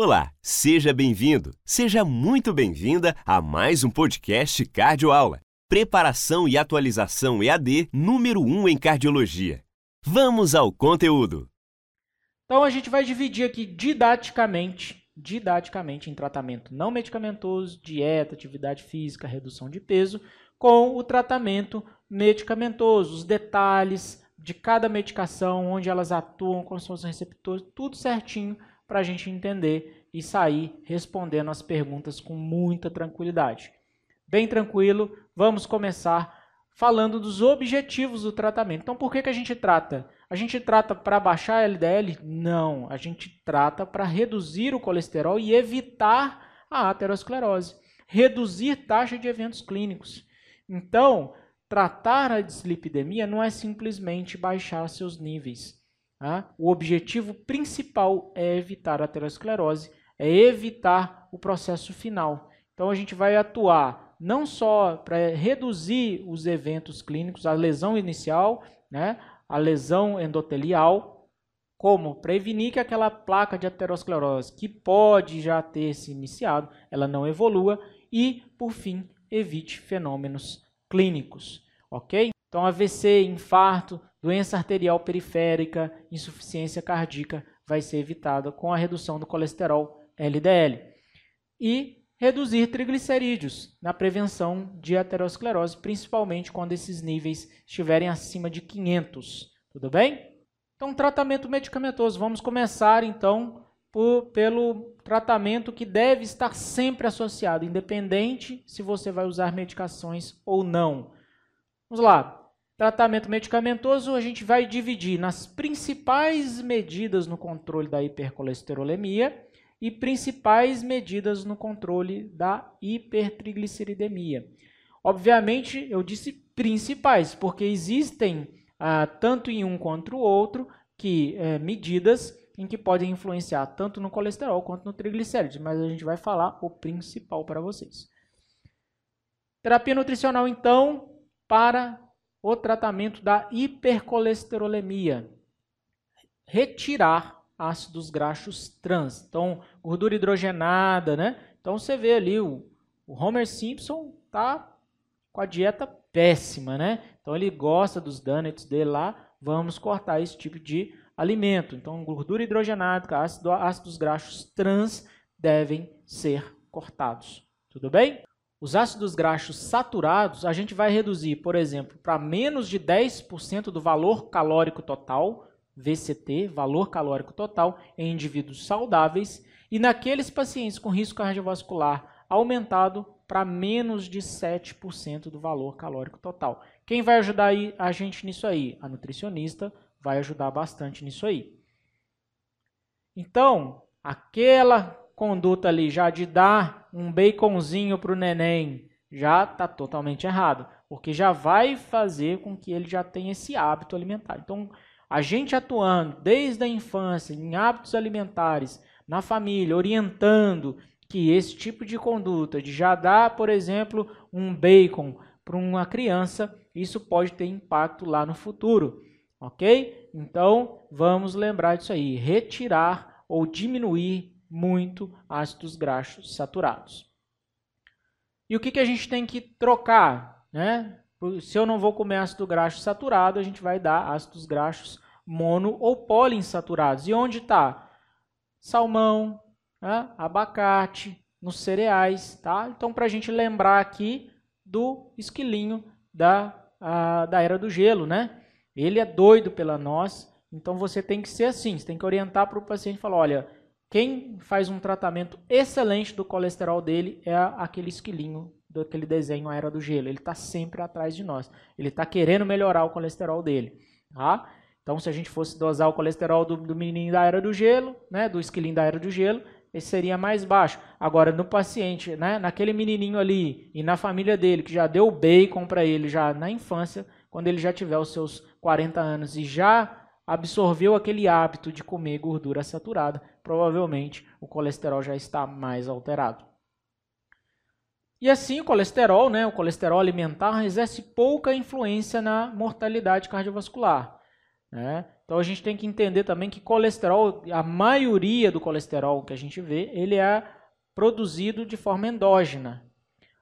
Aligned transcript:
Olá, 0.00 0.32
seja 0.40 0.94
bem-vindo, 0.94 1.50
seja 1.64 2.04
muito 2.04 2.54
bem-vinda 2.54 3.16
a 3.26 3.42
mais 3.42 3.82
um 3.82 3.90
podcast 3.90 4.64
Cardioaula. 4.66 5.40
Preparação 5.68 6.46
e 6.46 6.56
atualização 6.56 7.42
EAD 7.42 7.88
número 7.92 8.40
1 8.40 8.68
em 8.68 8.78
cardiologia. 8.78 9.64
Vamos 10.06 10.54
ao 10.54 10.70
conteúdo. 10.70 11.50
Então 12.44 12.62
a 12.62 12.70
gente 12.70 12.88
vai 12.88 13.02
dividir 13.02 13.44
aqui 13.44 13.66
didaticamente, 13.66 15.02
didaticamente 15.16 16.08
em 16.08 16.14
tratamento 16.14 16.72
não 16.72 16.92
medicamentoso, 16.92 17.80
dieta, 17.82 18.36
atividade 18.36 18.84
física, 18.84 19.26
redução 19.26 19.68
de 19.68 19.80
peso, 19.80 20.20
com 20.56 20.96
o 20.96 21.02
tratamento 21.02 21.84
medicamentoso, 22.08 23.16
os 23.16 23.24
detalhes 23.24 24.24
de 24.38 24.54
cada 24.54 24.88
medicação, 24.88 25.72
onde 25.72 25.90
elas 25.90 26.12
atuam, 26.12 26.62
quais 26.62 26.84
são 26.84 26.94
os 26.94 27.02
receptores, 27.02 27.64
tudo 27.74 27.96
certinho 27.96 28.56
para 28.88 29.00
a 29.00 29.02
gente 29.02 29.28
entender 29.28 30.08
e 30.12 30.22
sair 30.22 30.74
respondendo 30.82 31.50
as 31.50 31.60
perguntas 31.60 32.18
com 32.18 32.34
muita 32.34 32.90
tranquilidade. 32.90 33.70
Bem 34.26 34.48
tranquilo, 34.48 35.14
vamos 35.36 35.66
começar 35.66 36.48
falando 36.70 37.20
dos 37.20 37.42
objetivos 37.42 38.22
do 38.22 38.32
tratamento. 38.32 38.82
Então, 38.82 38.96
por 38.96 39.12
que, 39.12 39.22
que 39.22 39.28
a 39.28 39.32
gente 39.32 39.54
trata? 39.54 40.08
A 40.30 40.34
gente 40.34 40.58
trata 40.58 40.94
para 40.94 41.20
baixar 41.20 41.58
a 41.58 41.62
LDL? 41.62 42.18
Não, 42.22 42.86
a 42.90 42.96
gente 42.96 43.42
trata 43.44 43.84
para 43.84 44.04
reduzir 44.04 44.74
o 44.74 44.80
colesterol 44.80 45.38
e 45.38 45.54
evitar 45.54 46.64
a 46.70 46.88
aterosclerose, 46.88 47.76
reduzir 48.06 48.86
taxa 48.86 49.18
de 49.18 49.28
eventos 49.28 49.60
clínicos. 49.60 50.26
Então, 50.68 51.34
tratar 51.68 52.32
a 52.32 52.40
dislipidemia 52.40 53.26
não 53.26 53.42
é 53.42 53.50
simplesmente 53.50 54.38
baixar 54.38 54.88
seus 54.88 55.18
níveis. 55.18 55.77
Tá? 56.18 56.52
O 56.58 56.70
objetivo 56.70 57.32
principal 57.32 58.32
é 58.34 58.56
evitar 58.56 59.00
a 59.00 59.04
aterosclerose, 59.04 59.92
é 60.18 60.28
evitar 60.28 61.28
o 61.30 61.38
processo 61.38 61.92
final. 61.92 62.50
Então 62.74 62.90
a 62.90 62.94
gente 62.94 63.14
vai 63.14 63.36
atuar 63.36 64.16
não 64.20 64.44
só 64.44 64.96
para 64.96 65.28
reduzir 65.28 66.24
os 66.26 66.46
eventos 66.46 67.00
clínicos, 67.02 67.46
a 67.46 67.52
lesão 67.52 67.96
inicial, 67.96 68.64
né, 68.90 69.18
a 69.48 69.56
lesão 69.58 70.20
endotelial, 70.20 71.28
como 71.76 72.16
prevenir 72.16 72.72
que 72.72 72.80
aquela 72.80 73.08
placa 73.08 73.56
de 73.56 73.66
aterosclerose 73.66 74.52
que 74.52 74.68
pode 74.68 75.40
já 75.40 75.62
ter 75.62 75.94
se 75.94 76.10
iniciado, 76.10 76.68
ela 76.90 77.06
não 77.06 77.26
evolua 77.26 77.80
e, 78.12 78.42
por 78.58 78.72
fim, 78.72 79.08
evite 79.30 79.78
fenômenos 79.78 80.64
clínicos, 80.90 81.64
ok? 81.88 82.30
Então, 82.48 82.64
AVC, 82.64 83.22
infarto, 83.22 84.00
doença 84.22 84.56
arterial 84.56 84.98
periférica, 85.00 85.92
insuficiência 86.10 86.82
cardíaca 86.82 87.44
vai 87.66 87.82
ser 87.82 87.98
evitada 87.98 88.50
com 88.50 88.72
a 88.72 88.76
redução 88.76 89.20
do 89.20 89.26
colesterol 89.26 90.00
LDL. 90.16 90.82
E 91.60 91.98
reduzir 92.16 92.66
triglicerídeos 92.68 93.76
na 93.80 93.92
prevenção 93.92 94.76
de 94.80 94.96
aterosclerose, 94.96 95.76
principalmente 95.76 96.50
quando 96.50 96.72
esses 96.72 97.02
níveis 97.02 97.48
estiverem 97.66 98.08
acima 98.08 98.50
de 98.50 98.60
500. 98.60 99.50
Tudo 99.70 99.90
bem? 99.90 100.26
Então, 100.74 100.94
tratamento 100.94 101.48
medicamentoso. 101.48 102.18
Vamos 102.18 102.40
começar 102.40 103.04
então 103.04 103.64
por, 103.92 104.26
pelo 104.26 104.96
tratamento 105.04 105.72
que 105.72 105.84
deve 105.84 106.22
estar 106.22 106.54
sempre 106.54 107.06
associado, 107.06 107.64
independente 107.64 108.62
se 108.66 108.82
você 108.82 109.12
vai 109.12 109.26
usar 109.26 109.52
medicações 109.52 110.40
ou 110.46 110.64
não. 110.64 111.12
Vamos 111.88 112.04
lá. 112.04 112.37
Tratamento 112.78 113.28
medicamentoso 113.28 114.14
a 114.14 114.20
gente 114.20 114.44
vai 114.44 114.64
dividir 114.64 115.18
nas 115.18 115.44
principais 115.44 116.62
medidas 116.62 117.26
no 117.26 117.36
controle 117.36 117.88
da 117.88 118.00
hipercolesterolemia 118.00 119.36
e 119.80 119.90
principais 119.90 120.80
medidas 120.80 121.44
no 121.44 121.56
controle 121.56 122.28
da 122.28 122.72
hipertrigliceridemia. 122.80 124.48
Obviamente, 125.02 125.88
eu 125.90 126.04
disse 126.04 126.32
principais, 126.32 127.34
porque 127.34 127.64
existem, 127.64 128.48
ah, 128.78 129.08
tanto 129.08 129.50
em 129.50 129.64
um 129.64 129.76
quanto 129.76 130.14
o 130.14 130.20
outro, 130.20 130.68
que 130.96 131.34
eh, 131.36 131.58
medidas 131.58 132.32
em 132.56 132.68
que 132.68 132.78
podem 132.78 133.10
influenciar 133.10 133.66
tanto 133.66 134.00
no 134.00 134.08
colesterol 134.08 134.62
quanto 134.62 134.84
no 134.84 134.92
triglicérides, 134.92 135.60
mas 135.60 135.80
a 135.80 135.88
gente 135.88 136.04
vai 136.04 136.16
falar 136.16 136.56
o 136.62 136.70
principal 136.70 137.44
para 137.44 137.60
vocês. 137.60 138.08
Terapia 139.64 139.96
nutricional, 139.96 140.46
então, 140.46 141.10
para 141.48 142.07
o 142.42 142.54
tratamento 142.56 143.22
da 143.22 143.48
hipercolesterolemia. 143.50 145.28
Retirar 146.46 147.42
ácidos 147.58 148.10
graxos 148.10 148.68
trans. 148.68 149.24
Então, 149.28 149.60
gordura 149.82 150.14
hidrogenada, 150.14 151.16
né? 151.16 151.38
Então 151.60 151.78
você 151.78 151.96
vê 151.96 152.14
ali 152.14 152.40
o, 152.40 152.64
o 153.06 153.14
Homer 153.14 153.46
Simpson 153.46 154.14
tá 154.30 154.74
com 155.32 155.40
a 155.40 155.46
dieta 155.46 155.86
péssima, 155.86 156.78
né? 156.78 157.02
Então 157.20 157.34
ele 157.34 157.50
gosta 157.50 158.00
dos 158.00 158.20
donuts 158.20 158.64
dele 158.64 158.90
lá, 158.90 159.14
vamos 159.40 159.78
cortar 159.78 160.20
esse 160.20 160.36
tipo 160.38 160.58
de 160.58 160.94
alimento. 161.16 161.74
Então, 161.74 162.04
gordura 162.04 162.42
hidrogenada, 162.44 163.18
ácido, 163.18 163.50
ácidos 163.50 163.96
graxos 163.96 164.44
trans 164.44 165.06
devem 165.36 165.92
ser 166.06 166.56
cortados. 166.70 167.44
Tudo 167.68 167.90
bem? 167.90 168.22
Os 168.60 168.74
ácidos 168.74 169.14
graxos 169.14 169.56
saturados 169.56 170.44
a 170.44 170.52
gente 170.52 170.74
vai 170.74 170.90
reduzir, 170.90 171.36
por 171.36 171.54
exemplo, 171.54 171.96
para 171.98 172.18
menos 172.18 172.68
de 172.68 172.78
10% 172.78 173.64
do 173.64 173.80
valor 173.80 174.30
calórico 174.30 174.82
total, 174.82 175.48
VCT, 175.76 176.48
valor 176.48 176.90
calórico 176.90 177.32
total, 177.32 177.78
em 177.96 178.12
indivíduos 178.12 178.66
saudáveis, 178.66 179.44
e 179.70 179.78
naqueles 179.78 180.28
pacientes 180.28 180.78
com 180.78 180.88
risco 180.88 181.18
cardiovascular 181.18 182.24
aumentado 182.28 183.06
para 183.28 183.44
menos 183.44 184.04
de 184.04 184.20
7% 184.20 185.30
do 185.30 185.38
valor 185.38 185.76
calórico 185.76 186.18
total. 186.18 186.64
Quem 186.84 187.02
vai 187.02 187.18
ajudar 187.18 187.52
a 187.78 187.92
gente 187.92 188.24
nisso 188.26 188.46
aí? 188.46 188.76
A 188.80 188.88
nutricionista 188.88 189.72
vai 190.00 190.18
ajudar 190.18 190.50
bastante 190.50 191.04
nisso 191.04 191.26
aí. 191.26 191.56
Então, 193.14 193.82
aquela 194.02 194.98
conduta 195.18 195.66
ali 195.66 195.90
já 195.90 196.10
de 196.10 196.24
dar 196.24 196.88
um 196.94 197.10
baconzinho 197.12 197.98
para 197.98 198.12
o 198.12 198.16
neném 198.16 198.88
já 199.10 199.42
está 199.42 199.66
totalmente 199.66 200.26
errado, 200.26 200.66
porque 200.88 201.12
já 201.12 201.32
vai 201.32 201.76
fazer 201.76 202.38
com 202.38 202.56
que 202.56 202.72
ele 202.72 202.88
já 202.88 203.02
tenha 203.02 203.32
esse 203.32 203.56
hábito 203.56 203.96
alimentar. 203.96 204.38
Então, 204.38 204.70
a 205.10 205.20
gente 205.20 205.56
atuando 205.56 206.20
desde 206.22 206.62
a 206.62 206.68
infância 206.68 207.34
em 207.34 207.56
hábitos 207.56 207.94
alimentares, 207.94 208.80
na 209.08 209.20
família, 209.20 209.76
orientando 209.76 210.76
que 211.08 211.30
esse 211.30 211.56
tipo 211.56 211.84
de 211.84 211.98
conduta, 211.98 212.62
de 212.62 212.70
já 212.70 212.94
dar, 212.94 213.34
por 213.34 213.48
exemplo, 213.48 214.08
um 214.32 214.54
bacon 214.54 215.18
para 215.44 215.56
uma 215.56 215.84
criança, 215.86 216.54
isso 216.74 217.00
pode 217.00 217.32
ter 217.32 217.46
impacto 217.46 218.04
lá 218.04 218.24
no 218.24 218.34
futuro, 218.34 219.02
ok? 219.40 220.10
Então, 220.14 220.82
vamos 220.92 221.34
lembrar 221.34 221.76
disso 221.76 221.92
aí, 221.92 222.14
retirar 222.14 223.24
ou 223.26 223.46
diminuir 223.46 224.37
muito 224.50 225.14
ácidos 225.28 225.76
graxos 225.76 226.34
saturados. 226.34 227.08
E 228.48 228.56
o 228.56 228.60
que, 228.60 228.70
que 228.70 228.80
a 228.80 228.84
gente 228.84 229.08
tem 229.08 229.26
que 229.26 229.40
trocar? 229.40 230.46
Né? 230.52 230.98
Se 231.40 231.58
eu 231.58 231.66
não 231.66 231.78
vou 231.78 231.92
comer 231.92 232.16
ácido 232.16 232.46
graxo 232.46 232.80
saturado, 232.80 233.38
a 233.38 233.42
gente 233.42 233.62
vai 233.62 233.78
dar 233.78 234.10
ácidos 234.10 234.46
graxos 234.46 235.00
mono 235.26 235.76
ou 235.80 235.96
poliinsaturados. 236.06 237.06
E 237.06 237.12
onde 237.12 237.38
está? 237.38 237.90
Salmão, 238.58 239.40
né? 239.80 240.08
abacate, 240.16 241.22
nos 241.40 241.60
cereais. 241.60 242.36
Tá? 242.36 242.68
Então, 242.74 242.92
para 242.92 243.04
a 243.04 243.08
gente 243.08 243.30
lembrar 243.30 243.80
aqui 243.80 244.30
do 244.64 245.12
esquilinho 245.16 245.84
da, 246.12 246.54
a, 246.80 247.26
da 247.26 247.42
era 247.42 247.58
do 247.58 247.68
gelo. 247.68 248.06
Né? 248.06 248.42
Ele 248.74 248.98
é 248.98 249.04
doido 249.04 249.50
pela 249.50 249.78
nós, 249.78 250.32
então 250.52 250.76
você 250.76 251.02
tem 251.02 251.20
que 251.20 251.28
ser 251.28 251.44
assim. 251.44 251.78
Você 251.78 251.86
tem 251.86 251.98
que 251.98 252.06
orientar 252.06 252.48
para 252.48 252.58
o 252.58 252.62
paciente 252.62 252.96
e 252.96 253.00
falar, 253.00 253.16
olha, 253.16 253.48
quem 253.90 254.38
faz 254.40 254.68
um 254.68 254.78
tratamento 254.78 255.38
excelente 255.48 256.14
do 256.14 256.24
colesterol 256.24 256.82
dele 256.82 257.22
é 257.24 257.34
aquele 257.34 257.88
esquilinho 257.88 258.52
daquele 258.68 259.06
desenho 259.06 259.48
A 259.48 259.56
Era 259.56 259.70
do 259.70 259.80
Gelo. 259.80 260.08
Ele 260.08 260.18
está 260.18 260.34
sempre 260.34 260.82
atrás 260.82 261.16
de 261.16 261.24
nós. 261.24 261.50
Ele 261.78 261.88
está 261.88 262.04
querendo 262.04 262.44
melhorar 262.44 262.84
o 262.84 262.90
colesterol 262.90 263.42
dele. 263.42 263.80
Tá? 264.12 264.46
Então, 264.82 264.98
se 264.98 265.08
a 265.08 265.12
gente 265.12 265.30
fosse 265.30 265.58
dosar 265.58 265.88
o 265.88 265.92
colesterol 265.92 266.44
do, 266.44 266.56
do 266.56 266.74
menininho 266.74 267.12
da 267.12 267.24
Era 267.24 267.40
do 267.40 267.52
Gelo, 267.52 267.96
né, 268.10 268.28
do 268.28 268.38
esquilinho 268.38 268.74
da 268.74 268.84
Era 268.84 268.98
do 268.98 269.10
Gelo, 269.10 269.42
esse 269.72 269.86
seria 269.86 270.16
mais 270.16 270.44
baixo. 270.44 270.78
Agora, 270.98 271.32
no 271.32 271.44
paciente, 271.44 272.16
né, 272.16 272.38
naquele 272.38 272.72
menininho 272.72 273.18
ali 273.18 273.70
e 273.74 273.82
na 273.82 273.96
família 273.96 274.36
dele, 274.36 274.62
que 274.62 274.72
já 274.72 274.86
deu 274.86 275.10
bacon 275.10 275.66
para 275.66 275.84
ele 275.84 276.08
já 276.08 276.32
na 276.32 276.50
infância, 276.50 277.06
quando 277.30 277.48
ele 277.48 277.58
já 277.58 277.72
tiver 277.72 277.98
os 277.98 278.12
seus 278.12 278.40
40 278.60 279.00
anos 279.00 279.36
e 279.36 279.44
já 279.44 280.07
absorveu 280.28 280.94
aquele 280.94 281.26
hábito 281.26 281.72
de 281.72 281.82
comer 281.82 282.18
gordura 282.18 282.62
saturada, 282.62 283.22
provavelmente 283.42 284.28
o 284.38 284.46
colesterol 284.46 285.02
já 285.02 285.16
está 285.16 285.46
mais 285.46 285.88
alterado. 285.88 286.44
E 288.20 288.28
assim 288.28 288.60
o 288.60 288.64
colesterol, 288.64 289.30
né, 289.30 289.46
o 289.46 289.52
colesterol 289.52 289.98
alimentar, 289.98 290.62
exerce 290.66 291.00
pouca 291.00 291.54
influência 291.54 292.20
na 292.20 292.48
mortalidade 292.48 293.26
cardiovascular. 293.26 294.20
Né? 294.70 295.06
Então 295.24 295.38
a 295.38 295.42
gente 295.42 295.62
tem 295.62 295.74
que 295.74 295.86
entender 295.86 296.24
também 296.24 296.50
que 296.50 296.60
colesterol, 296.60 297.42
a 297.50 297.62
maioria 297.62 298.52
do 298.52 298.60
colesterol 298.60 299.22
que 299.22 299.32
a 299.32 299.36
gente 299.36 299.62
vê, 299.62 299.90
ele 299.94 300.16
é 300.16 300.46
produzido 300.94 301.64
de 301.64 301.78
forma 301.78 302.06
endógena. 302.06 302.84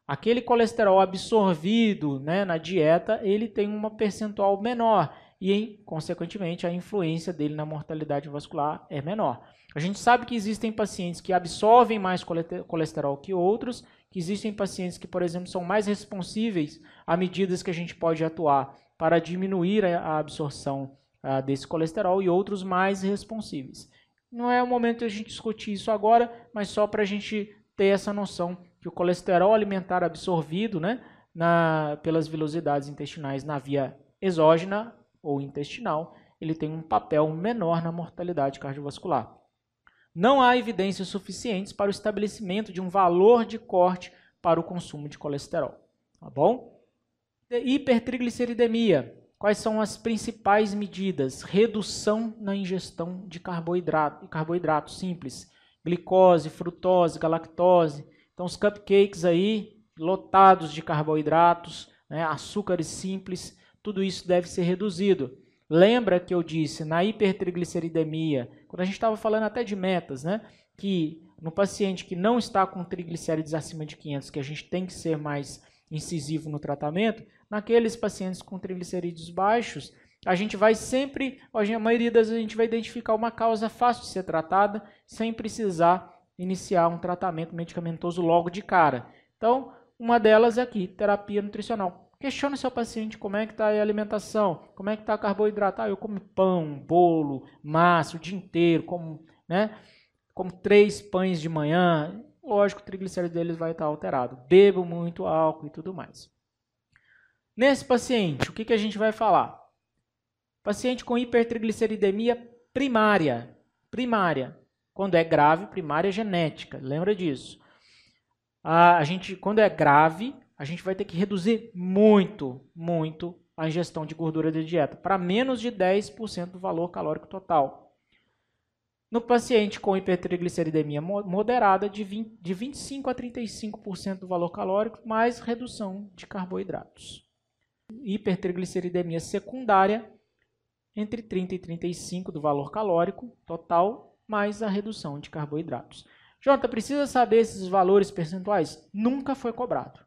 Aquele 0.06 0.40
colesterol 0.40 1.00
absorvido 1.00 2.20
né, 2.20 2.44
na 2.44 2.58
dieta, 2.58 3.18
ele 3.24 3.48
tem 3.48 3.66
uma 3.66 3.90
percentual 3.90 4.62
menor 4.62 5.12
e, 5.40 5.82
consequentemente, 5.84 6.66
a 6.66 6.72
influência 6.72 7.32
dele 7.32 7.54
na 7.54 7.66
mortalidade 7.66 8.28
vascular 8.28 8.86
é 8.88 9.02
menor. 9.02 9.42
A 9.74 9.78
gente 9.78 9.98
sabe 9.98 10.24
que 10.24 10.34
existem 10.34 10.72
pacientes 10.72 11.20
que 11.20 11.32
absorvem 11.32 11.98
mais 11.98 12.24
colesterol 12.24 13.16
que 13.18 13.34
outros, 13.34 13.84
que 14.10 14.18
existem 14.18 14.52
pacientes 14.52 14.96
que, 14.96 15.06
por 15.06 15.22
exemplo, 15.22 15.48
são 15.48 15.62
mais 15.62 15.86
responsíveis 15.86 16.80
a 17.06 17.16
medidas 17.16 17.62
que 17.62 17.70
a 17.70 17.74
gente 17.74 17.94
pode 17.94 18.24
atuar 18.24 18.74
para 18.96 19.18
diminuir 19.18 19.84
a 19.84 20.18
absorção 20.18 20.96
uh, 21.22 21.42
desse 21.44 21.66
colesterol 21.66 22.22
e 22.22 22.28
outros 22.28 22.62
mais 22.62 23.02
responsíveis. 23.02 23.90
Não 24.32 24.50
é 24.50 24.62
o 24.62 24.66
momento 24.66 25.00
de 25.00 25.04
a 25.04 25.08
gente 25.08 25.28
discutir 25.28 25.72
isso 25.72 25.90
agora, 25.90 26.32
mas 26.54 26.68
só 26.68 26.86
para 26.86 27.02
a 27.02 27.06
gente 27.06 27.54
ter 27.76 27.86
essa 27.86 28.12
noção 28.12 28.56
que 28.80 28.88
o 28.88 28.92
colesterol 28.92 29.54
alimentar 29.54 30.02
absorvido 30.02 30.80
né, 30.80 31.04
na, 31.34 31.98
pelas 32.02 32.26
velocidades 32.26 32.88
intestinais 32.88 33.44
na 33.44 33.58
via 33.58 33.94
exógena 34.20 34.94
ou 35.26 35.40
intestinal, 35.40 36.14
ele 36.40 36.54
tem 36.54 36.70
um 36.70 36.82
papel 36.82 37.28
menor 37.30 37.82
na 37.82 37.90
mortalidade 37.90 38.60
cardiovascular. 38.60 39.36
Não 40.14 40.40
há 40.40 40.56
evidências 40.56 41.08
suficientes 41.08 41.72
para 41.72 41.88
o 41.88 41.90
estabelecimento 41.90 42.72
de 42.72 42.80
um 42.80 42.88
valor 42.88 43.44
de 43.44 43.58
corte 43.58 44.12
para 44.40 44.60
o 44.60 44.64
consumo 44.64 45.08
de 45.08 45.18
colesterol. 45.18 45.74
Tá 46.18 46.30
bom? 46.30 46.80
Hipertrigliceridemia. 47.50 49.14
Quais 49.38 49.58
são 49.58 49.80
as 49.80 49.98
principais 49.98 50.72
medidas? 50.72 51.42
Redução 51.42 52.34
na 52.40 52.56
ingestão 52.56 53.24
de 53.26 53.38
carboidrato, 53.38 54.26
carboidrato 54.28 54.90
simples, 54.90 55.50
glicose, 55.84 56.48
frutose, 56.48 57.18
galactose. 57.18 58.06
Então, 58.32 58.46
os 58.46 58.56
cupcakes 58.56 59.24
aí, 59.24 59.76
lotados 59.98 60.72
de 60.72 60.82
carboidratos, 60.82 61.90
né, 62.08 62.24
açúcares 62.24 62.86
simples, 62.86 63.58
tudo 63.86 64.02
isso 64.02 64.26
deve 64.26 64.48
ser 64.48 64.62
reduzido. 64.62 65.38
Lembra 65.70 66.18
que 66.18 66.34
eu 66.34 66.42
disse 66.42 66.84
na 66.84 67.04
hipertrigliceridemia, 67.04 68.50
quando 68.66 68.80
a 68.80 68.84
gente 68.84 68.94
estava 68.94 69.16
falando 69.16 69.44
até 69.44 69.62
de 69.62 69.76
metas, 69.76 70.24
né? 70.24 70.40
Que 70.76 71.22
no 71.40 71.52
paciente 71.52 72.04
que 72.04 72.16
não 72.16 72.36
está 72.36 72.66
com 72.66 72.82
triglicérides 72.82 73.54
acima 73.54 73.86
de 73.86 73.96
500, 73.96 74.30
que 74.30 74.40
a 74.40 74.42
gente 74.42 74.64
tem 74.64 74.86
que 74.86 74.92
ser 74.92 75.16
mais 75.16 75.62
incisivo 75.88 76.50
no 76.50 76.58
tratamento, 76.58 77.22
naqueles 77.48 77.94
pacientes 77.94 78.42
com 78.42 78.58
triglicerídeos 78.58 79.30
baixos, 79.30 79.92
a 80.26 80.34
gente 80.34 80.56
vai 80.56 80.74
sempre, 80.74 81.38
a 81.54 81.78
maioria 81.78 82.10
das 82.10 82.26
vezes 82.26 82.38
a 82.38 82.42
gente 82.42 82.56
vai 82.56 82.66
identificar 82.66 83.14
uma 83.14 83.30
causa 83.30 83.68
fácil 83.68 84.02
de 84.02 84.08
ser 84.08 84.24
tratada, 84.24 84.82
sem 85.06 85.32
precisar 85.32 86.12
iniciar 86.36 86.88
um 86.88 86.98
tratamento 86.98 87.54
medicamentoso 87.54 88.20
logo 88.20 88.50
de 88.50 88.62
cara. 88.62 89.06
Então, 89.36 89.72
uma 89.96 90.18
delas 90.18 90.58
é 90.58 90.62
aqui, 90.62 90.88
terapia 90.88 91.40
nutricional. 91.40 92.05
Questione 92.18 92.56
seu 92.56 92.70
paciente 92.70 93.18
como 93.18 93.36
é 93.36 93.46
que 93.46 93.52
está 93.52 93.66
a 93.66 93.82
alimentação, 93.82 94.68
como 94.74 94.88
é 94.88 94.96
que 94.96 95.02
está 95.02 95.14
o 95.14 95.18
carboidrato. 95.18 95.82
Ah, 95.82 95.88
eu 95.88 95.96
como 95.96 96.18
pão, 96.18 96.78
bolo, 96.78 97.46
massa 97.62 98.16
o 98.16 98.20
dia 98.20 98.36
inteiro, 98.36 98.84
como, 98.84 99.24
né, 99.46 99.76
como 100.32 100.50
três 100.50 101.02
pães 101.02 101.40
de 101.40 101.48
manhã. 101.48 102.22
Lógico, 102.42 102.80
o 102.80 102.84
triglicérido 102.84 103.34
deles 103.34 103.56
vai 103.56 103.72
estar 103.72 103.84
alterado. 103.84 104.38
Bebo 104.48 104.84
muito 104.84 105.26
álcool 105.26 105.66
e 105.66 105.70
tudo 105.70 105.92
mais. 105.92 106.30
Nesse 107.56 107.84
paciente, 107.84 108.50
o 108.50 108.52
que, 108.52 108.64
que 108.64 108.72
a 108.72 108.78
gente 108.78 108.96
vai 108.96 109.12
falar? 109.12 109.60
Paciente 110.62 111.04
com 111.04 111.18
hipertrigliceridemia 111.18 112.36
primária. 112.72 113.56
Primária. 113.90 114.58
Quando 114.92 115.14
é 115.14 115.24
grave, 115.24 115.66
primária 115.66 116.10
genética. 116.10 116.78
Lembra 116.82 117.14
disso. 117.14 117.60
A, 118.62 118.96
a 118.96 119.04
gente, 119.04 119.36
quando 119.36 119.58
é 119.58 119.68
grave, 119.68 120.34
a 120.56 120.64
gente 120.64 120.82
vai 120.82 120.94
ter 120.94 121.04
que 121.04 121.16
reduzir 121.16 121.70
muito, 121.74 122.60
muito 122.74 123.38
a 123.56 123.68
ingestão 123.68 124.06
de 124.06 124.14
gordura 124.14 124.50
de 124.50 124.64
dieta, 124.64 124.96
para 124.96 125.18
menos 125.18 125.60
de 125.60 125.70
10% 125.70 126.52
do 126.52 126.58
valor 126.58 126.88
calórico 126.88 127.26
total. 127.26 127.94
No 129.10 129.20
paciente 129.20 129.78
com 129.78 129.96
hipertrigliceridemia 129.96 131.00
moderada, 131.00 131.88
de, 131.88 132.02
20, 132.02 132.38
de 132.40 132.54
25 132.54 133.08
a 133.08 133.14
35% 133.14 134.20
do 134.20 134.26
valor 134.26 134.50
calórico, 134.50 134.98
mais 135.06 135.38
redução 135.38 136.10
de 136.14 136.26
carboidratos. 136.26 137.24
Hipertrigliceridemia 138.02 139.20
secundária, 139.20 140.10
entre 140.94 141.22
30 141.22 141.54
e 141.54 141.58
35 141.58 142.32
do 142.32 142.40
valor 142.40 142.70
calórico 142.70 143.36
total, 143.46 144.18
mais 144.26 144.62
a 144.62 144.68
redução 144.68 145.20
de 145.20 145.30
carboidratos. 145.30 146.06
Jota, 146.40 146.68
precisa 146.68 147.06
saber 147.06 147.38
esses 147.38 147.68
valores 147.68 148.10
percentuais? 148.10 148.88
Nunca 148.92 149.34
foi 149.34 149.52
cobrado 149.52 150.05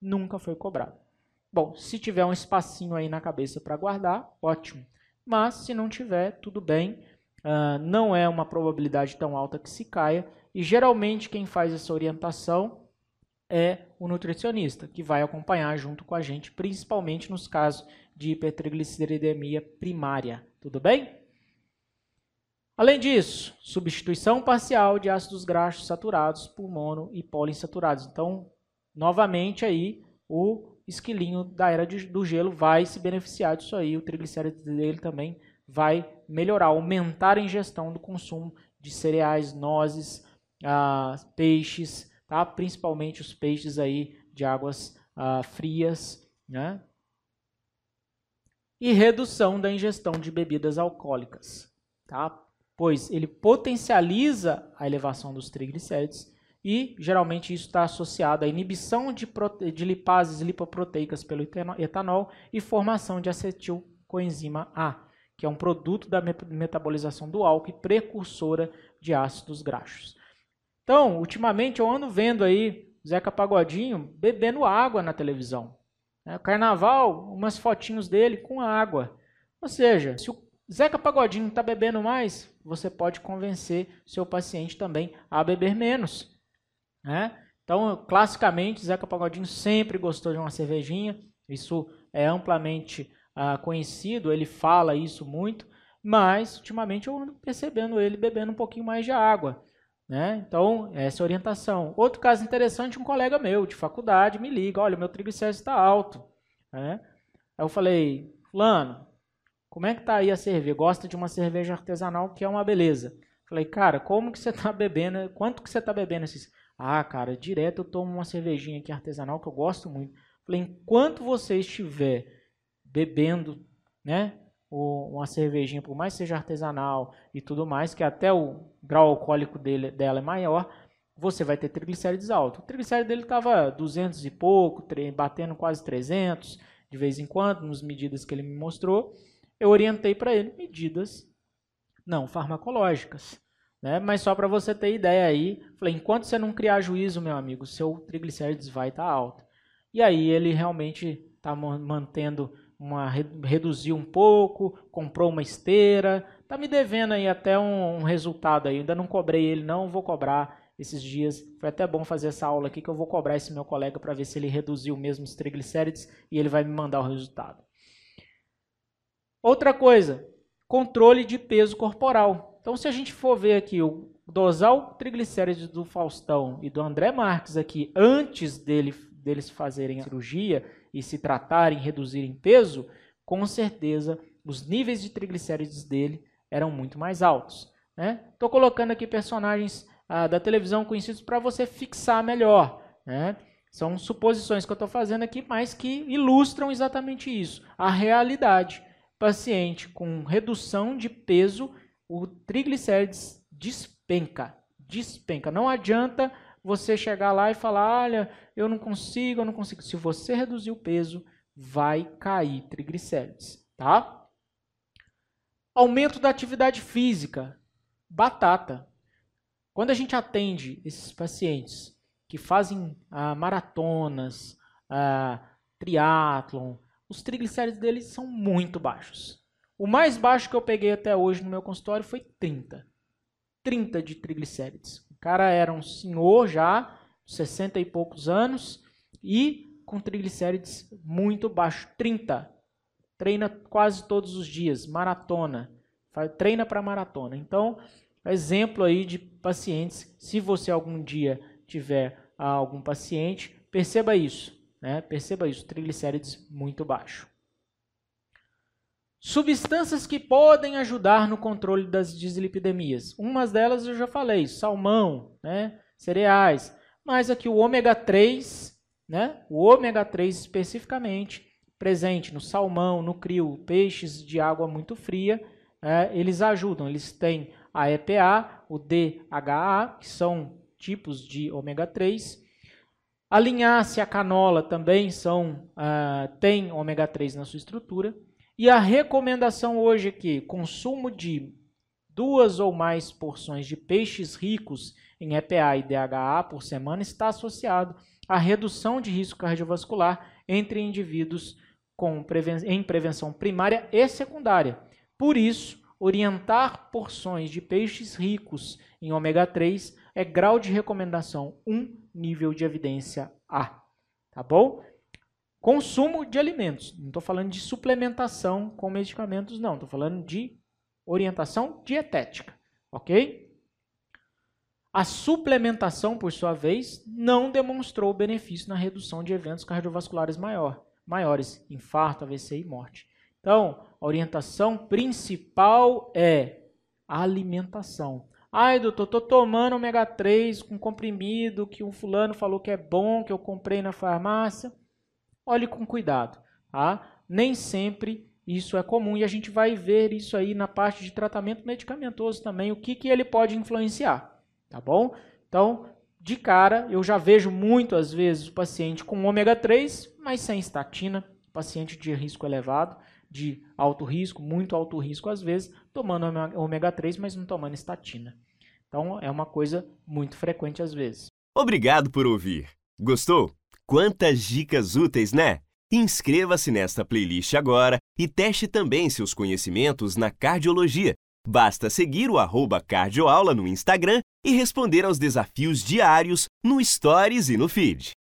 nunca 0.00 0.38
foi 0.38 0.54
cobrado. 0.54 0.98
Bom, 1.52 1.74
se 1.74 1.98
tiver 1.98 2.24
um 2.24 2.32
espacinho 2.32 2.94
aí 2.94 3.08
na 3.08 3.20
cabeça 3.20 3.60
para 3.60 3.76
guardar, 3.76 4.30
ótimo. 4.40 4.84
Mas 5.24 5.54
se 5.54 5.74
não 5.74 5.88
tiver, 5.88 6.32
tudo 6.40 6.60
bem. 6.60 7.04
Uh, 7.44 7.78
não 7.80 8.14
é 8.14 8.28
uma 8.28 8.44
probabilidade 8.44 9.16
tão 9.16 9.36
alta 9.36 9.58
que 9.58 9.70
se 9.70 9.84
caia. 9.84 10.26
E 10.54 10.62
geralmente 10.62 11.28
quem 11.28 11.46
faz 11.46 11.72
essa 11.72 11.92
orientação 11.92 12.88
é 13.48 13.78
o 13.98 14.06
nutricionista, 14.06 14.86
que 14.86 15.02
vai 15.02 15.22
acompanhar 15.22 15.76
junto 15.78 16.04
com 16.04 16.14
a 16.14 16.20
gente, 16.20 16.52
principalmente 16.52 17.30
nos 17.30 17.48
casos 17.48 17.86
de 18.14 18.32
hipertrigliceridemia 18.32 19.62
primária. 19.62 20.46
Tudo 20.60 20.80
bem? 20.80 21.16
Além 22.76 23.00
disso, 23.00 23.56
substituição 23.60 24.42
parcial 24.42 24.98
de 24.98 25.08
ácidos 25.08 25.44
graxos 25.44 25.86
saturados 25.86 26.46
por 26.46 26.68
mono 26.70 27.10
e 27.12 27.22
poliinsaturados. 27.22 28.06
Então, 28.06 28.50
novamente 28.98 29.64
aí 29.64 30.02
o 30.28 30.76
esquilinho 30.86 31.44
da 31.44 31.70
era 31.70 31.86
de, 31.86 32.04
do 32.04 32.26
gelo 32.26 32.50
vai 32.50 32.84
se 32.84 32.98
beneficiar 32.98 33.56
disso 33.56 33.76
aí, 33.76 33.96
o 33.96 34.02
triglicérido 34.02 34.60
dele 34.64 34.98
também 34.98 35.40
vai 35.68 36.04
melhorar, 36.28 36.66
aumentar 36.66 37.38
a 37.38 37.40
ingestão 37.40 37.92
do 37.92 38.00
consumo 38.00 38.52
de 38.80 38.90
cereais, 38.90 39.54
nozes, 39.54 40.26
ah, 40.64 41.14
peixes, 41.36 42.10
tá? 42.26 42.44
principalmente 42.44 43.20
os 43.20 43.32
peixes 43.32 43.78
aí 43.78 44.18
de 44.32 44.44
águas 44.44 44.98
ah, 45.14 45.42
frias, 45.44 46.28
né? 46.48 46.82
E 48.80 48.92
redução 48.92 49.60
da 49.60 49.70
ingestão 49.70 50.12
de 50.12 50.30
bebidas 50.30 50.76
alcoólicas, 50.76 51.72
tá? 52.06 52.30
Pois 52.76 53.10
ele 53.10 53.26
potencializa 53.26 54.72
a 54.76 54.86
elevação 54.86 55.32
dos 55.32 55.50
triglicéridos 55.50 56.32
e 56.70 56.94
geralmente 56.98 57.54
isso 57.54 57.64
está 57.64 57.84
associado 57.84 58.44
à 58.44 58.46
inibição 58.46 59.10
de, 59.10 59.26
de 59.72 59.84
lipases 59.86 60.42
lipoproteicas 60.42 61.24
pelo 61.24 61.42
etanol 61.78 62.30
e 62.52 62.60
formação 62.60 63.22
de 63.22 63.30
acetilcoenzima 63.30 64.70
A, 64.74 65.02
que 65.34 65.46
é 65.46 65.48
um 65.48 65.54
produto 65.54 66.10
da 66.10 66.20
metabolização 66.20 67.26
do 67.30 67.42
álcool 67.42 67.70
e 67.70 67.72
precursora 67.72 68.70
de 69.00 69.14
ácidos 69.14 69.62
graxos. 69.62 70.14
Então, 70.82 71.18
ultimamente 71.18 71.80
eu 71.80 71.90
ando 71.90 72.10
vendo 72.10 72.44
aí 72.44 72.92
Zeca 73.06 73.32
Pagodinho 73.32 74.00
bebendo 74.18 74.62
água 74.62 75.02
na 75.02 75.14
televisão. 75.14 75.74
É, 76.26 76.36
carnaval, 76.38 77.32
umas 77.32 77.56
fotinhos 77.56 78.10
dele 78.10 78.36
com 78.36 78.60
água. 78.60 79.18
Ou 79.62 79.70
seja, 79.70 80.18
se 80.18 80.30
o 80.30 80.36
Zeca 80.70 80.98
Pagodinho 80.98 81.48
está 81.48 81.62
bebendo 81.62 82.02
mais, 82.02 82.54
você 82.62 82.90
pode 82.90 83.20
convencer 83.20 83.88
seu 84.04 84.26
paciente 84.26 84.76
também 84.76 85.14
a 85.30 85.42
beber 85.42 85.74
menos. 85.74 86.36
Né? 87.08 87.34
Então, 87.64 88.04
classicamente, 88.06 88.84
Zeca 88.84 89.06
Pagodinho 89.06 89.46
sempre 89.46 89.96
gostou 89.96 90.30
de 90.30 90.38
uma 90.38 90.50
cervejinha, 90.50 91.18
isso 91.48 91.88
é 92.12 92.26
amplamente 92.26 93.10
uh, 93.34 93.58
conhecido, 93.62 94.30
ele 94.30 94.44
fala 94.44 94.94
isso 94.94 95.24
muito, 95.24 95.66
mas 96.02 96.58
ultimamente 96.58 97.08
eu 97.08 97.16
ando 97.16 97.32
percebendo 97.32 97.98
ele 97.98 98.18
bebendo 98.18 98.52
um 98.52 98.54
pouquinho 98.54 98.84
mais 98.84 99.06
de 99.06 99.10
água. 99.10 99.64
Né? 100.06 100.44
Então, 100.46 100.90
essa 100.92 101.22
é 101.22 101.24
orientação. 101.24 101.94
Outro 101.96 102.20
caso 102.20 102.44
interessante, 102.44 102.98
um 102.98 103.04
colega 103.04 103.38
meu 103.38 103.64
de 103.64 103.74
faculdade 103.74 104.38
me 104.38 104.50
liga, 104.50 104.82
olha, 104.82 104.94
meu 104.94 105.08
triglicérides 105.08 105.60
está 105.60 105.72
alto. 105.72 106.22
Né? 106.70 107.00
Aí 107.56 107.64
eu 107.64 107.70
falei, 107.70 108.34
fulano, 108.50 109.06
como 109.70 109.86
é 109.86 109.94
que 109.94 110.02
tá 110.02 110.16
aí 110.16 110.30
a 110.30 110.36
cerveja? 110.36 110.76
Gosta 110.76 111.08
de 111.08 111.16
uma 111.16 111.28
cerveja 111.28 111.72
artesanal 111.72 112.34
que 112.34 112.44
é 112.44 112.48
uma 112.48 112.64
beleza. 112.64 113.16
Falei, 113.48 113.64
cara, 113.64 113.98
como 113.98 114.30
que 114.30 114.38
você 114.38 114.50
está 114.50 114.70
bebendo? 114.70 115.30
Quanto 115.30 115.62
que 115.62 115.70
você 115.70 115.78
está 115.78 115.92
bebendo 115.94 116.26
esses? 116.26 116.50
Ah, 116.78 117.02
cara, 117.02 117.36
direto 117.36 117.80
eu 117.80 117.84
tomo 117.84 118.12
uma 118.12 118.24
cervejinha 118.24 118.78
aqui 118.78 118.92
artesanal 118.92 119.40
que 119.40 119.48
eu 119.48 119.52
gosto 119.52 119.90
muito. 119.90 120.14
Falei, 120.46 120.60
enquanto 120.60 121.24
você 121.24 121.58
estiver 121.58 122.26
bebendo, 122.84 123.66
né, 124.04 124.38
uma 124.70 125.26
cervejinha, 125.26 125.82
por 125.82 125.96
mais 125.96 126.14
que 126.14 126.18
seja 126.18 126.36
artesanal 126.36 127.14
e 127.34 127.40
tudo 127.40 127.66
mais, 127.66 127.94
que 127.94 128.04
até 128.04 128.32
o 128.32 128.70
grau 128.82 129.08
alcoólico 129.08 129.58
dele, 129.58 129.90
dela 129.90 130.20
é 130.20 130.22
maior, 130.22 130.72
você 131.16 131.42
vai 131.42 131.56
ter 131.56 131.68
triglicérides 131.68 132.30
altos. 132.30 132.60
O 132.60 132.66
triglicérido 132.66 133.08
dele 133.08 133.22
estava 133.22 133.70
200 133.70 134.24
e 134.24 134.30
pouco, 134.30 134.86
batendo 135.14 135.56
quase 135.56 135.82
300 135.84 136.58
de 136.90 136.96
vez 136.96 137.18
em 137.18 137.26
quando, 137.26 137.66
nas 137.66 137.82
medidas 137.82 138.24
que 138.24 138.32
ele 138.34 138.42
me 138.42 138.54
mostrou. 138.54 139.14
eu 139.58 139.68
orientei 139.68 140.14
para 140.14 140.34
ele 140.34 140.54
medidas 140.56 141.26
não 142.06 142.26
farmacológicas. 142.26 143.40
Né? 143.82 143.98
Mas 143.98 144.20
só 144.20 144.34
para 144.34 144.48
você 144.48 144.74
ter 144.74 144.94
ideia 144.94 145.26
aí, 145.26 145.62
falei, 145.78 145.94
enquanto 145.94 146.24
você 146.24 146.38
não 146.38 146.52
criar 146.52 146.80
juízo, 146.80 147.20
meu 147.20 147.36
amigo, 147.36 147.66
seu 147.66 148.00
triglicérides 148.06 148.68
vai 148.68 148.88
estar 148.88 149.04
tá 149.04 149.10
alto. 149.10 149.42
E 149.92 150.02
aí 150.02 150.28
ele 150.28 150.52
realmente 150.52 151.24
está 151.36 151.54
mantendo 151.54 152.52
uma 152.78 153.08
reduziu 153.44 153.96
um 153.96 154.04
pouco, 154.04 154.78
comprou 154.92 155.30
uma 155.30 155.42
esteira, 155.42 156.24
tá 156.46 156.56
me 156.56 156.68
devendo 156.68 157.12
aí 157.12 157.26
até 157.26 157.58
um, 157.58 157.96
um, 157.96 158.02
resultado 158.04 158.68
aí. 158.68 158.78
Ainda 158.78 158.94
não 158.94 159.06
cobrei 159.06 159.44
ele, 159.44 159.64
não 159.64 159.90
vou 159.90 160.02
cobrar 160.02 160.60
esses 160.78 161.02
dias. 161.02 161.42
Foi 161.58 161.68
até 161.68 161.86
bom 161.86 162.04
fazer 162.04 162.28
essa 162.28 162.46
aula 162.46 162.68
aqui 162.68 162.80
que 162.80 162.88
eu 162.88 162.94
vou 162.94 163.06
cobrar 163.06 163.36
esse 163.36 163.52
meu 163.52 163.64
colega 163.64 163.98
para 163.98 164.14
ver 164.14 164.24
se 164.24 164.38
ele 164.38 164.46
reduziu 164.46 164.96
mesmo 164.96 165.24
os 165.24 165.34
triglicérides 165.34 166.08
e 166.30 166.38
ele 166.38 166.48
vai 166.48 166.62
me 166.62 166.70
mandar 166.70 167.00
o 167.00 167.08
resultado. 167.08 167.62
Outra 169.42 169.74
coisa, 169.74 170.24
controle 170.68 171.24
de 171.24 171.38
peso 171.38 171.76
corporal. 171.76 172.57
Então, 172.68 172.76
se 172.76 172.86
a 172.86 172.90
gente 172.90 173.14
for 173.14 173.34
ver 173.34 173.54
aqui 173.54 173.80
o 173.80 174.10
dosar 174.26 174.74
o 174.74 174.82
triglicérides 174.92 175.68
do 175.68 175.86
Faustão 175.86 176.58
e 176.60 176.68
do 176.68 176.82
André 176.82 177.10
Marques 177.10 177.56
aqui 177.56 177.90
antes 177.96 178.58
dele, 178.58 178.94
deles 179.10 179.48
fazerem 179.48 180.00
a 180.00 180.02
cirurgia 180.02 180.62
e 180.92 181.02
se 181.02 181.16
tratarem, 181.16 181.78
reduzirem 181.78 182.34
peso, 182.34 182.86
com 183.24 183.46
certeza 183.46 184.18
os 184.44 184.68
níveis 184.68 185.00
de 185.00 185.08
triglicérides 185.08 185.82
dele 185.82 186.22
eram 186.50 186.70
muito 186.70 186.98
mais 186.98 187.22
altos. 187.22 187.72
Estou 187.96 188.50
né? 188.50 188.52
colocando 188.52 188.90
aqui 188.90 189.06
personagens 189.06 189.88
ah, 190.06 190.26
da 190.26 190.38
televisão 190.38 190.84
conhecidos 190.84 191.22
para 191.22 191.38
você 191.38 191.64
fixar 191.64 192.22
melhor. 192.22 192.82
Né? 193.06 193.34
São 193.70 193.96
suposições 193.96 194.66
que 194.66 194.72
eu 194.72 194.74
estou 194.74 194.88
fazendo 194.88 195.22
aqui, 195.22 195.42
mas 195.48 195.72
que 195.72 196.04
ilustram 196.06 196.70
exatamente 196.70 197.30
isso. 197.30 197.62
A 197.78 197.88
realidade. 197.88 198.82
Paciente 199.18 199.88
com 199.88 200.22
redução 200.22 200.98
de 200.98 201.08
peso, 201.08 201.74
o 202.08 202.26
triglicérides 202.26 203.44
despenca. 203.52 204.56
Despenca. 204.78 205.50
Não 205.50 205.68
adianta 205.68 206.32
você 206.64 206.96
chegar 206.96 207.32
lá 207.32 207.50
e 207.50 207.54
falar: 207.54 208.04
olha, 208.04 208.30
eu 208.56 208.68
não 208.68 208.78
consigo, 208.78 209.42
eu 209.42 209.44
não 209.44 209.52
consigo. 209.52 209.82
Se 209.82 209.96
você 209.96 210.34
reduzir 210.34 210.70
o 210.70 210.76
peso, 210.76 211.24
vai 211.54 212.04
cair 212.18 212.62
triglicérides, 212.68 213.64
tá? 213.76 214.26
Aumento 215.74 216.18
da 216.18 216.30
atividade 216.30 216.80
física. 216.80 217.60
Batata. 218.08 218.88
Quando 219.74 219.90
a 219.90 219.94
gente 219.94 220.16
atende 220.16 220.80
esses 220.84 221.12
pacientes 221.12 221.96
que 222.26 222.38
fazem 222.38 222.96
ah, 223.10 223.34
maratonas, 223.34 224.56
ah, 224.88 225.40
triatlon, 225.78 226.76
os 227.08 227.22
triglicéridos 227.22 227.80
deles 227.80 228.06
são 228.06 228.26
muito 228.26 228.80
baixos. 228.80 229.37
O 229.78 229.86
mais 229.86 230.16
baixo 230.16 230.50
que 230.50 230.56
eu 230.56 230.60
peguei 230.60 230.90
até 230.90 231.14
hoje 231.14 231.42
no 231.42 231.48
meu 231.48 231.62
consultório 231.62 232.04
foi 232.04 232.18
30. 232.40 232.84
30 233.62 234.02
de 234.02 234.16
triglicérides. 234.16 234.98
O 235.08 235.14
cara 235.20 235.48
era 235.50 235.72
um 235.72 235.80
senhor 235.80 236.48
já, 236.48 236.98
60 237.24 237.78
e 237.78 237.84
poucos 237.84 238.28
anos, 238.28 238.82
e 239.22 239.80
com 239.86 240.00
triglicérides 240.00 240.88
muito 241.04 241.48
baixo, 241.48 241.88
30. 241.96 242.52
Treina 243.16 243.48
quase 243.48 244.06
todos 244.08 244.34
os 244.34 244.48
dias, 244.48 244.84
maratona. 244.84 245.70
Treina 246.36 246.66
para 246.66 246.82
maratona. 246.82 247.36
Então, 247.36 247.78
exemplo 248.24 248.82
aí 248.82 249.04
de 249.04 249.16
pacientes, 249.16 250.12
se 250.18 250.40
você 250.40 250.72
algum 250.72 251.00
dia 251.00 251.40
tiver 251.68 252.18
algum 252.36 252.80
paciente, 252.80 253.50
perceba 253.70 254.16
isso, 254.16 254.58
né? 254.80 255.00
Perceba 255.00 255.48
isso, 255.48 255.64
triglicérides 255.64 256.48
muito 256.50 256.84
baixo. 256.84 257.28
Substâncias 259.20 260.06
que 260.06 260.18
podem 260.18 260.76
ajudar 260.76 261.26
no 261.26 261.36
controle 261.36 261.86
das 261.86 262.16
dislipidemias. 262.16 263.14
Umas 263.18 263.50
delas 263.50 263.86
eu 263.86 263.94
já 263.96 264.06
falei, 264.06 264.46
salmão, 264.46 265.36
né, 265.42 265.80
cereais. 265.96 266.74
Mas 267.04 267.30
aqui 267.30 267.48
o 267.48 267.56
ômega 267.56 267.94
3, 267.94 268.76
né, 269.08 269.42
o 269.50 269.62
ômega 269.62 270.04
3 270.04 270.38
especificamente, 270.38 271.46
presente 271.78 272.32
no 272.32 272.40
salmão, 272.40 273.02
no 273.02 273.14
crio, 273.14 273.62
peixes 273.66 274.24
de 274.24 274.38
água 274.38 274.68
muito 274.68 274.94
fria, 274.94 275.42
é, 275.82 276.10
eles 276.12 276.42
ajudam. 276.42 276.88
Eles 276.88 277.12
têm 277.12 277.52
a 277.72 277.90
EPA, 277.90 278.64
o 278.68 278.78
DHA, 278.78 279.98
que 280.00 280.08
são 280.08 280.58
tipos 280.76 281.26
de 281.26 281.50
ômega 281.50 281.86
3. 281.86 282.42
A 283.30 283.38
linhaça 283.38 284.00
e 284.00 284.02
a 284.02 284.06
canola 284.06 284.62
também 284.62 285.10
são, 285.10 285.68
uh, 285.76 286.36
tem 286.40 286.72
ômega 286.72 287.06
3 287.06 287.34
na 287.34 287.44
sua 287.44 287.58
estrutura. 287.58 288.14
E 288.58 288.68
a 288.68 288.80
recomendação 288.80 289.78
hoje 289.78 290.08
é 290.08 290.12
que 290.12 290.40
consumo 290.40 291.12
de 291.12 291.54
duas 292.08 292.58
ou 292.58 292.72
mais 292.72 293.12
porções 293.12 293.68
de 293.68 293.76
peixes 293.76 294.34
ricos 294.34 294.96
em 295.20 295.36
EPA 295.36 295.76
e 295.76 295.82
DHA 295.84 296.42
por 296.50 296.64
semana 296.64 297.00
está 297.00 297.28
associado 297.28 297.94
à 298.28 298.36
redução 298.36 299.00
de 299.00 299.12
risco 299.12 299.38
cardiovascular 299.38 300.34
entre 300.48 300.80
indivíduos 300.80 301.56
com 301.96 302.20
preven 302.20 302.56
em 302.66 302.82
prevenção 302.82 303.32
primária 303.32 303.88
e 303.92 304.08
secundária. 304.08 304.76
Por 305.16 305.36
isso, 305.36 305.80
orientar 306.00 306.90
porções 306.90 307.50
de 307.50 307.60
peixes 307.60 308.16
ricos 308.16 308.80
em 309.00 309.12
ômega 309.12 309.46
3 309.46 309.96
é 310.16 310.24
grau 310.24 310.58
de 310.58 310.72
recomendação 310.72 311.56
1, 311.64 311.96
nível 312.12 312.52
de 312.52 312.64
evidência 312.64 313.32
A. 313.48 313.80
Tá 314.32 314.42
bom? 314.42 314.82
Consumo 315.60 316.24
de 316.24 316.38
alimentos. 316.38 316.96
Não 316.98 317.08
estou 317.08 317.22
falando 317.22 317.50
de 317.50 317.60
suplementação 317.60 318.70
com 318.70 318.88
medicamentos, 318.90 319.58
não. 319.58 319.74
Estou 319.74 319.88
falando 319.88 320.24
de 320.24 320.56
orientação 321.04 321.82
dietética. 321.84 322.54
Ok? 322.92 323.48
A 324.92 325.04
suplementação, 325.04 326.16
por 326.16 326.32
sua 326.32 326.54
vez, 326.54 327.04
não 327.06 327.50
demonstrou 327.50 328.14
benefício 328.14 328.68
na 328.68 328.74
redução 328.74 329.22
de 329.22 329.32
eventos 329.32 329.64
cardiovasculares 329.64 330.36
maior, 330.36 330.82
maiores, 331.06 331.64
infarto, 331.68 332.24
AVC 332.24 332.58
e 332.58 332.64
morte. 332.64 333.06
Então, 333.40 333.84
a 334.00 334.06
orientação 334.06 334.78
principal 334.78 336.12
é 336.14 336.62
alimentação. 337.06 338.28
Ai, 338.50 338.80
doutor, 338.80 339.04
estou 339.04 339.20
tomando 339.20 339.76
ômega 339.76 340.06
3 340.06 340.62
com 340.62 340.78
comprimido 340.78 341.66
que 341.66 341.84
um 341.84 341.92
fulano 341.92 342.32
falou 342.32 342.58
que 342.58 342.70
é 342.70 342.76
bom, 342.76 343.22
que 343.22 343.32
eu 343.32 343.38
comprei 343.38 343.82
na 343.82 343.92
farmácia 343.92 344.72
olhe 345.48 345.66
com 345.66 345.86
cuidado. 345.86 346.38
Tá? 346.70 347.06
Nem 347.28 347.54
sempre 347.54 348.28
isso 348.46 348.76
é 348.76 348.82
comum 348.82 349.16
e 349.16 349.24
a 349.24 349.26
gente 349.26 349.50
vai 349.50 349.74
ver 349.74 350.12
isso 350.12 350.36
aí 350.36 350.54
na 350.54 350.68
parte 350.68 351.04
de 351.04 351.10
tratamento 351.10 351.66
medicamentoso 351.66 352.42
também, 352.42 352.72
o 352.72 352.76
que, 352.76 352.94
que 352.94 353.08
ele 353.08 353.24
pode 353.24 353.56
influenciar. 353.56 354.42
Tá 354.70 354.80
bom? 354.80 355.14
Então, 355.48 355.86
de 356.20 356.36
cara, 356.36 356.86
eu 356.90 357.02
já 357.02 357.18
vejo 357.18 357.50
muito 357.50 357.94
às 357.96 358.12
vezes 358.12 358.48
o 358.48 358.52
paciente 358.52 359.04
com 359.04 359.24
ômega 359.24 359.54
3, 359.54 360.16
mas 360.18 360.40
sem 360.40 360.58
estatina, 360.58 361.24
paciente 361.52 361.96
de 361.98 362.12
risco 362.14 362.46
elevado, 362.46 362.96
de 363.30 363.62
alto 363.76 364.04
risco, 364.04 364.40
muito 364.40 364.74
alto 364.74 364.98
risco 364.98 365.28
às 365.28 365.42
vezes, 365.42 365.72
tomando 365.92 366.26
ômega 366.56 366.90
3, 366.90 367.18
mas 367.18 367.36
não 367.36 367.44
tomando 367.44 367.74
estatina. 367.74 368.36
Então, 368.88 369.20
é 369.20 369.30
uma 369.30 369.44
coisa 369.44 369.86
muito 370.06 370.36
frequente 370.36 370.82
às 370.82 370.94
vezes. 370.94 371.26
Obrigado 371.54 372.10
por 372.10 372.26
ouvir. 372.26 372.70
Gostou? 372.98 373.57
Quantas 373.90 374.42
dicas 374.42 374.96
úteis, 374.96 375.32
né? 375.32 375.60
Inscreva-se 375.90 376.70
nesta 376.70 377.06
playlist 377.06 377.54
agora 377.54 377.96
e 378.18 378.28
teste 378.28 378.68
também 378.68 379.08
seus 379.08 379.32
conhecimentos 379.32 380.14
na 380.14 380.30
cardiologia. 380.30 381.14
Basta 381.48 381.88
seguir 381.88 382.28
o 382.28 382.36
arroba 382.36 382.82
cardioaula 382.82 383.54
no 383.54 383.66
Instagram 383.66 384.20
e 384.44 384.52
responder 384.52 385.06
aos 385.06 385.18
desafios 385.18 385.82
diários 385.82 386.48
no 386.62 386.84
Stories 386.84 387.48
e 387.48 387.56
no 387.56 387.66
feed. 387.66 388.10